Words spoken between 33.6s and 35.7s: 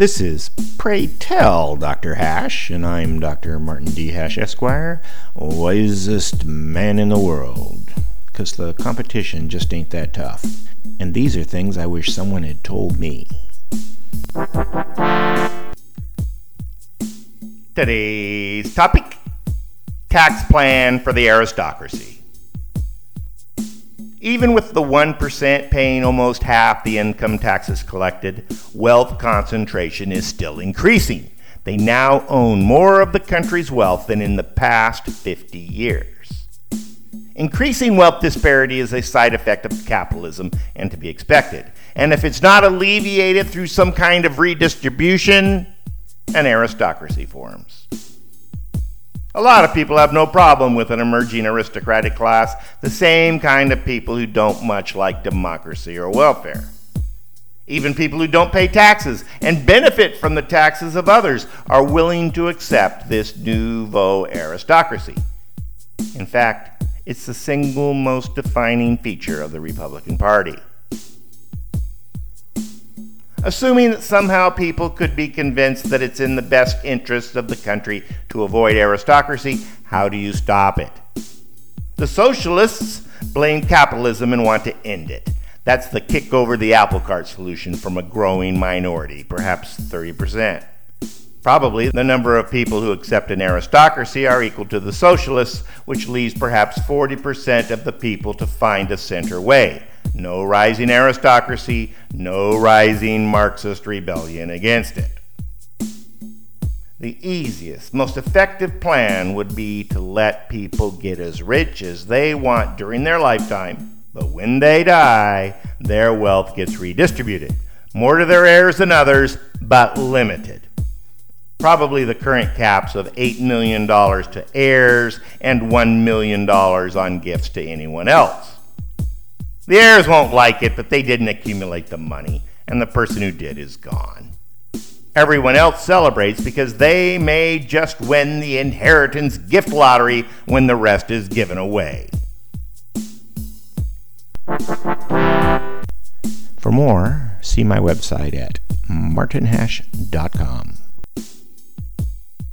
wealth than in the past 50